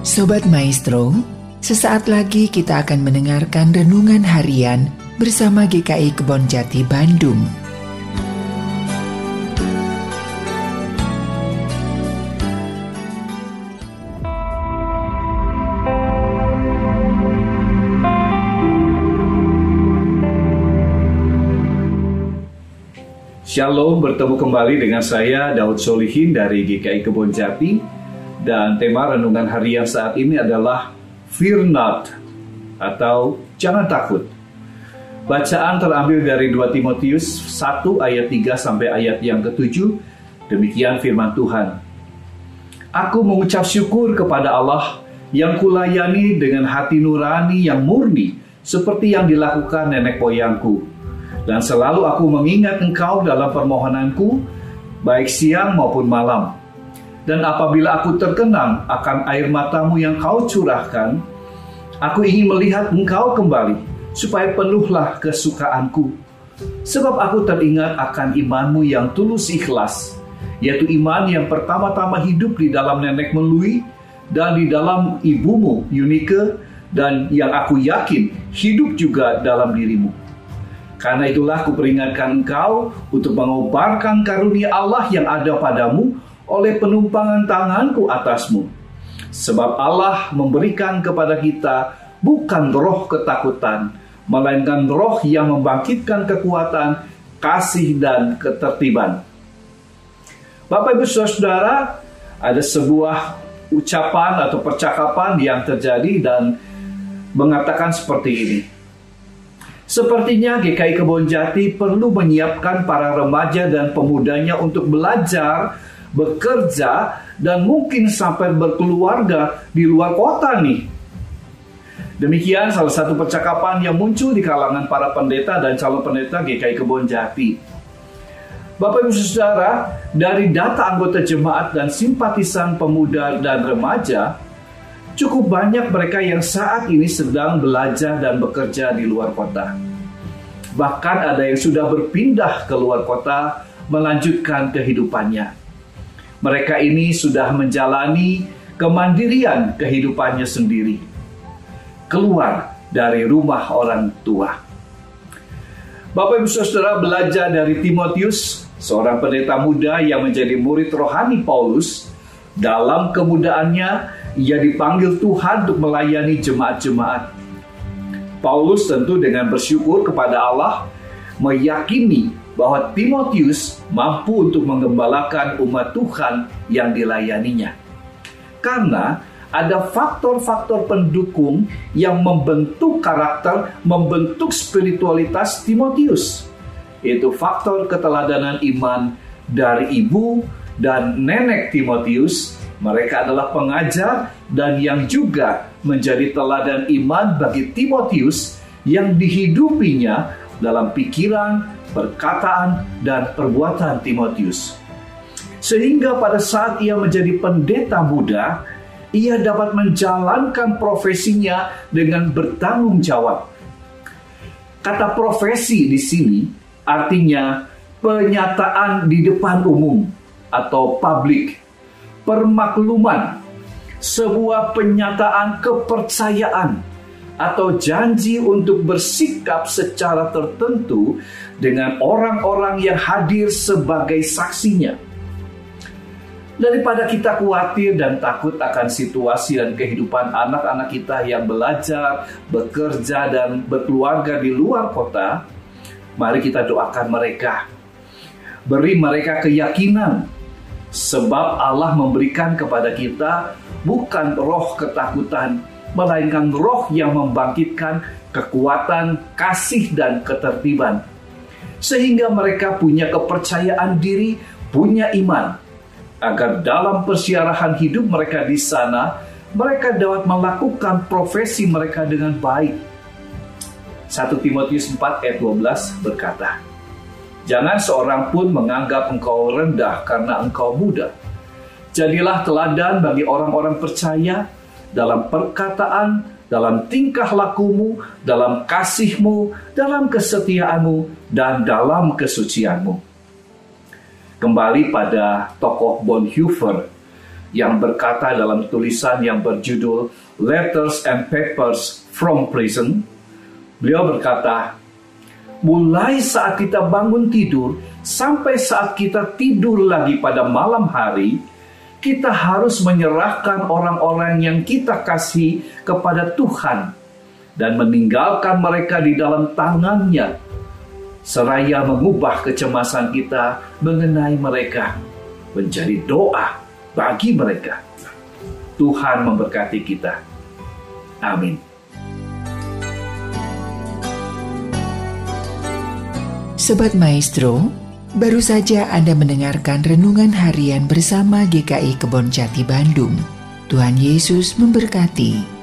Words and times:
Sobat 0.00 0.48
Maestro, 0.48 1.12
sesaat 1.60 2.08
lagi 2.08 2.48
kita 2.48 2.80
akan 2.80 3.04
mendengarkan 3.04 3.68
renungan 3.68 4.24
harian 4.24 4.88
bersama 5.20 5.68
GKI 5.68 6.16
Kebon 6.16 6.48
Jati 6.48 6.80
Bandung. 6.88 7.36
Shalom, 23.44 24.00
bertemu 24.00 24.40
kembali 24.40 24.80
dengan 24.80 25.04
saya 25.04 25.52
Daud 25.52 25.76
Solihin 25.76 26.32
dari 26.32 26.64
GKI 26.64 27.04
Kebon 27.04 27.28
Jati 27.28 27.99
dan 28.44 28.80
tema 28.80 29.12
renungan 29.12 29.46
harian 29.48 29.84
saat 29.84 30.16
ini 30.16 30.40
adalah 30.40 30.92
Fear 31.32 31.66
Not 31.68 32.12
atau 32.80 33.40
Jangan 33.60 33.86
Takut. 33.86 34.24
Bacaan 35.28 35.78
terambil 35.78 36.26
dari 36.26 36.50
2 36.50 36.74
Timotius 36.74 37.24
1 37.54 38.02
ayat 38.02 38.26
3 38.32 38.56
sampai 38.56 38.88
ayat 38.90 39.22
yang 39.22 39.44
ke-7. 39.44 39.94
Demikian 40.50 40.98
firman 40.98 41.30
Tuhan. 41.38 41.78
Aku 42.90 43.22
mengucap 43.22 43.62
syukur 43.62 44.18
kepada 44.18 44.50
Allah 44.50 44.98
yang 45.30 45.54
kulayani 45.62 46.42
dengan 46.42 46.66
hati 46.66 46.98
nurani 46.98 47.62
yang 47.62 47.86
murni 47.86 48.34
seperti 48.66 49.14
yang 49.14 49.30
dilakukan 49.30 49.94
nenek 49.94 50.18
moyangku 50.18 50.82
dan 51.48 51.64
selalu 51.64 52.04
aku 52.04 52.28
mengingat 52.28 52.84
engkau 52.84 53.24
dalam 53.24 53.48
permohonanku, 53.50 54.44
baik 55.00 55.26
siang 55.26 55.76
maupun 55.76 56.04
malam. 56.04 56.59
Dan 57.30 57.46
apabila 57.46 58.02
aku 58.02 58.18
terkenang 58.18 58.82
akan 58.90 59.22
air 59.30 59.46
matamu 59.46 60.02
yang 60.02 60.18
kau 60.18 60.50
curahkan, 60.50 61.22
aku 62.02 62.26
ingin 62.26 62.50
melihat 62.50 62.90
engkau 62.90 63.38
kembali, 63.38 63.78
supaya 64.18 64.50
penuhlah 64.50 65.22
kesukaanku. 65.22 66.10
Sebab 66.82 67.22
aku 67.22 67.46
teringat 67.46 67.94
akan 67.94 68.34
imanmu 68.34 68.82
yang 68.82 69.14
tulus 69.14 69.46
ikhlas, 69.46 70.18
yaitu 70.58 70.90
iman 70.98 71.30
yang 71.30 71.46
pertama-tama 71.46 72.18
hidup 72.26 72.58
di 72.58 72.74
dalam 72.74 72.98
nenek 72.98 73.30
melui 73.30 73.86
dan 74.34 74.58
di 74.58 74.66
dalam 74.66 75.22
ibumu 75.22 75.86
Yunike 75.94 76.58
dan 76.90 77.30
yang 77.30 77.54
aku 77.54 77.78
yakin 77.78 78.34
hidup 78.50 78.98
juga 78.98 79.38
dalam 79.38 79.70
dirimu. 79.78 80.10
Karena 80.98 81.30
itulah 81.30 81.62
kuperingatkan 81.62 82.42
engkau 82.42 82.90
untuk 83.14 83.38
mengobarkan 83.38 84.26
karunia 84.26 84.74
Allah 84.74 85.06
yang 85.14 85.30
ada 85.30 85.54
padamu 85.62 86.18
oleh 86.50 86.82
penumpangan 86.82 87.46
tanganku 87.46 88.10
atasmu. 88.10 88.66
Sebab 89.30 89.78
Allah 89.78 90.34
memberikan 90.34 90.98
kepada 90.98 91.38
kita 91.38 91.94
bukan 92.18 92.74
roh 92.74 93.06
ketakutan, 93.06 93.94
melainkan 94.26 94.90
roh 94.90 95.22
yang 95.22 95.54
membangkitkan 95.54 96.26
kekuatan, 96.26 97.06
kasih, 97.38 97.96
dan 98.02 98.34
ketertiban. 98.36 99.22
Bapak 100.66 100.98
Ibu 100.98 101.06
Saudara, 101.06 102.02
ada 102.42 102.62
sebuah 102.62 103.38
ucapan 103.70 104.50
atau 104.50 104.58
percakapan 104.62 105.38
yang 105.38 105.62
terjadi 105.62 106.18
dan 106.18 106.58
mengatakan 107.34 107.94
seperti 107.94 108.30
ini. 108.34 108.60
Sepertinya 109.90 110.62
GKI 110.62 111.02
Kebon 111.02 111.26
Jati 111.26 111.74
perlu 111.74 112.14
menyiapkan 112.14 112.86
para 112.86 113.10
remaja 113.10 113.66
dan 113.66 113.90
pemudanya 113.90 114.54
untuk 114.54 114.86
belajar, 114.86 115.82
bekerja, 116.14 117.22
dan 117.38 117.66
mungkin 117.66 118.10
sampai 118.10 118.52
berkeluarga 118.54 119.66
di 119.70 119.86
luar 119.86 120.14
kota 120.14 120.58
nih. 120.60 120.86
Demikian 122.20 122.68
salah 122.68 122.92
satu 122.92 123.16
percakapan 123.16 123.80
yang 123.80 123.96
muncul 123.96 124.36
di 124.36 124.44
kalangan 124.44 124.84
para 124.90 125.14
pendeta 125.16 125.56
dan 125.56 125.78
calon 125.80 126.04
pendeta 126.04 126.44
GKI 126.44 126.76
Kebon 126.76 127.08
Jati. 127.08 127.56
Bapak 128.76 129.08
Ibu 129.08 129.12
Saudara, 129.12 130.00
dari 130.12 130.52
data 130.52 130.96
anggota 130.96 131.20
jemaat 131.20 131.72
dan 131.72 131.88
simpatisan 131.88 132.76
pemuda 132.80 133.40
dan 133.40 133.64
remaja, 133.64 134.40
Cukup 135.20 135.52
banyak 135.52 135.92
mereka 135.92 136.16
yang 136.24 136.40
saat 136.40 136.88
ini 136.88 137.04
sedang 137.04 137.60
belajar 137.60 138.16
dan 138.24 138.40
bekerja 138.40 138.96
di 138.96 139.04
luar 139.04 139.36
kota. 139.36 139.76
Bahkan 140.72 141.16
ada 141.36 141.44
yang 141.44 141.60
sudah 141.60 141.92
berpindah 141.92 142.64
ke 142.64 142.72
luar 142.72 143.04
kota 143.04 143.68
melanjutkan 143.92 144.72
kehidupannya. 144.72 145.59
Mereka 146.40 146.80
ini 146.80 147.12
sudah 147.12 147.52
menjalani 147.52 148.48
kemandirian 148.80 149.76
kehidupannya 149.76 150.48
sendiri. 150.48 150.96
Keluar 152.08 152.80
dari 152.88 153.28
rumah 153.28 153.68
orang 153.68 154.08
tua. 154.24 154.56
Bapak 156.10 156.42
Ibu 156.42 156.48
Saudara 156.48 156.98
belajar 156.98 157.52
dari 157.52 157.78
Timotius, 157.84 158.66
seorang 158.80 159.22
pendeta 159.22 159.60
muda 159.60 160.00
yang 160.02 160.26
menjadi 160.26 160.58
murid 160.58 160.90
rohani 160.90 161.44
Paulus. 161.44 162.10
Dalam 162.56 163.14
kemudaannya, 163.14 163.90
ia 164.34 164.58
dipanggil 164.58 165.22
Tuhan 165.22 165.68
untuk 165.68 165.78
melayani 165.78 166.42
jemaat-jemaat. 166.42 167.30
Paulus 168.40 168.88
tentu 168.88 169.20
dengan 169.20 169.52
bersyukur 169.52 170.02
kepada 170.02 170.40
Allah 170.40 170.88
meyakini 171.36 172.32
bahwa 172.60 172.92
Timotius 172.92 173.80
mampu 173.88 174.52
untuk 174.52 174.68
mengembalakan 174.68 175.56
umat 175.64 175.96
Tuhan 175.96 176.52
yang 176.68 176.92
dilayaninya. 176.92 177.72
Karena 178.60 179.24
ada 179.48 179.88
faktor-faktor 179.88 180.84
pendukung 180.84 181.64
yang 181.96 182.20
membentuk 182.20 183.00
karakter, 183.00 183.72
membentuk 183.80 184.52
spiritualitas 184.52 185.64
Timotius. 185.64 186.44
Itu 187.00 187.32
faktor 187.32 187.88
keteladanan 187.88 188.60
iman 188.60 189.16
dari 189.48 190.04
ibu 190.04 190.44
dan 190.76 191.16
nenek 191.16 191.72
Timotius 191.72 192.60
mereka 192.80 193.24
adalah 193.24 193.52
pengajar 193.56 194.36
dan 194.52 194.76
yang 194.80 195.08
juga 195.08 195.72
menjadi 195.80 196.36
teladan 196.36 196.88
iman 196.88 197.40
bagi 197.40 197.72
Timotius 197.72 198.60
yang 198.84 199.16
dihidupinya 199.16 200.36
dalam 200.60 200.92
pikiran, 200.92 201.79
perkataan, 201.90 202.86
dan 203.04 203.34
perbuatan 203.34 204.00
Timotius. 204.02 204.78
Sehingga 205.60 206.16
pada 206.16 206.40
saat 206.40 206.80
ia 206.80 206.96
menjadi 206.96 207.36
pendeta 207.36 208.00
muda, 208.00 208.64
ia 209.12 209.36
dapat 209.36 209.76
menjalankan 209.76 210.78
profesinya 210.80 211.68
dengan 211.92 212.30
bertanggung 212.32 213.02
jawab. 213.04 213.50
Kata 214.80 215.12
profesi 215.12 215.92
di 215.92 216.00
sini 216.00 216.40
artinya 216.88 217.68
penyataan 218.00 219.04
di 219.12 219.20
depan 219.28 219.60
umum 219.68 220.08
atau 220.48 220.96
public 220.96 221.60
permakluman, 222.24 223.36
sebuah 224.00 224.72
penyataan 224.72 225.60
kepercayaan 225.60 226.89
atau 227.40 227.80
janji 227.80 228.36
untuk 228.36 228.84
bersikap 228.84 229.64
secara 229.64 230.28
tertentu 230.28 231.16
dengan 231.56 231.96
orang-orang 232.04 232.84
yang 232.84 233.00
hadir 233.00 233.48
sebagai 233.48 234.20
saksinya. 234.20 234.92
Daripada 236.60 237.08
kita 237.08 237.40
khawatir 237.40 237.96
dan 237.96 238.20
takut 238.20 238.60
akan 238.60 238.92
situasi 238.92 239.56
dan 239.56 239.72
kehidupan 239.72 240.28
anak-anak 240.28 240.92
kita 240.92 241.24
yang 241.24 241.48
belajar, 241.48 242.28
bekerja, 242.52 243.32
dan 243.32 243.64
berkeluarga 243.64 244.36
di 244.36 244.52
luar 244.52 244.92
kota, 244.92 245.48
mari 246.20 246.44
kita 246.44 246.68
doakan 246.68 247.08
mereka. 247.08 247.64
Beri 248.68 248.92
mereka 249.00 249.40
keyakinan 249.40 250.28
Sebab 250.90 251.62
Allah 251.62 251.94
memberikan 251.94 252.58
kepada 252.58 252.90
kita 252.90 253.54
bukan 253.86 254.34
roh 254.34 254.74
ketakutan, 254.74 255.62
melainkan 255.94 256.50
roh 256.54 256.86
yang 256.94 257.14
membangkitkan 257.14 258.02
kekuatan, 258.30 259.18
kasih, 259.34 259.90
dan 259.94 260.22
ketertiban. 260.22 261.02
Sehingga 261.80 262.28
mereka 262.30 262.76
punya 262.76 263.08
kepercayaan 263.08 263.98
diri, 263.98 264.36
punya 264.70 265.10
iman, 265.16 265.56
agar 266.20 266.60
dalam 266.60 267.02
persiarahan 267.08 267.80
hidup 267.80 268.06
mereka 268.06 268.44
di 268.44 268.60
sana, 268.60 269.18
mereka 269.56 269.96
dapat 269.96 270.28
melakukan 270.28 271.08
profesi 271.10 271.66
mereka 271.66 272.06
dengan 272.06 272.36
baik. 272.36 272.76
1 274.06 274.42
Timotius 274.42 274.90
4 274.94 275.24
ayat 275.24 275.36
12 275.42 276.04
berkata, 276.06 276.60
Jangan 277.48 277.78
seorang 277.80 278.22
pun 278.30 278.52
menganggap 278.52 279.10
engkau 279.10 279.50
rendah 279.50 280.06
karena 280.06 280.44
engkau 280.44 280.76
muda. 280.76 281.10
Jadilah 281.90 282.46
teladan 282.46 283.02
bagi 283.02 283.26
orang-orang 283.26 283.80
percaya 283.82 284.46
dalam 284.90 285.26
perkataan, 285.30 286.26
dalam 286.50 286.90
tingkah 286.90 287.30
lakumu, 287.30 288.02
dalam 288.26 288.66
kasihmu, 288.66 289.54
dalam 289.74 290.10
kesetiaanmu, 290.10 291.30
dan 291.30 291.62
dalam 291.62 292.18
kesucianmu. 292.18 292.98
Kembali 294.40 294.88
pada 294.90 295.54
tokoh 295.60 296.02
Bonhoeffer, 296.02 296.90
yang 297.50 297.82
berkata 297.82 298.34
dalam 298.34 298.66
tulisan 298.70 299.18
yang 299.22 299.42
berjudul 299.42 300.10
Letters 300.38 301.02
and 301.06 301.26
Papers 301.28 302.06
from 302.14 302.48
Prison. 302.48 303.02
Beliau 303.82 304.06
berkata, 304.14 304.78
mulai 305.60 306.22
saat 306.22 306.56
kita 306.56 306.80
bangun 306.88 307.28
tidur 307.28 307.76
sampai 308.00 308.56
saat 308.56 308.96
kita 308.96 309.36
tidur 309.36 309.82
lagi 309.84 310.16
pada 310.22 310.46
malam 310.46 310.88
hari, 310.88 311.40
kita 312.00 312.32
harus 312.32 312.80
menyerahkan 312.80 313.68
orang-orang 313.68 314.40
yang 314.40 314.58
kita 314.64 315.04
kasih 315.04 315.60
kepada 315.84 316.32
Tuhan 316.32 316.96
dan 317.54 317.76
meninggalkan 317.76 318.56
mereka 318.58 319.04
di 319.04 319.14
dalam 319.14 319.52
tangannya 319.52 320.40
seraya 321.20 321.84
mengubah 321.84 322.40
kecemasan 322.40 323.12
kita 323.12 323.60
mengenai 323.84 324.40
mereka 324.40 324.96
menjadi 325.52 326.00
doa 326.08 326.56
bagi 326.96 327.36
mereka. 327.36 327.84
Tuhan 328.80 329.28
memberkati 329.28 329.84
kita. 329.84 330.24
Amin. 331.20 331.60
Sobat 336.56 336.96
Maestro, 336.96 337.68
baru 338.16 338.42
saja 338.42 338.90
Anda 338.90 339.14
mendengarkan 339.14 339.86
renungan 339.86 340.34
harian 340.34 340.90
bersama 340.90 341.46
GKI 341.46 342.00
Kebon 342.00 342.32
Jati 342.32 342.66
Bandung. 342.66 343.14
Tuhan 343.70 343.94
Yesus 343.94 344.58
memberkati. 344.58 345.59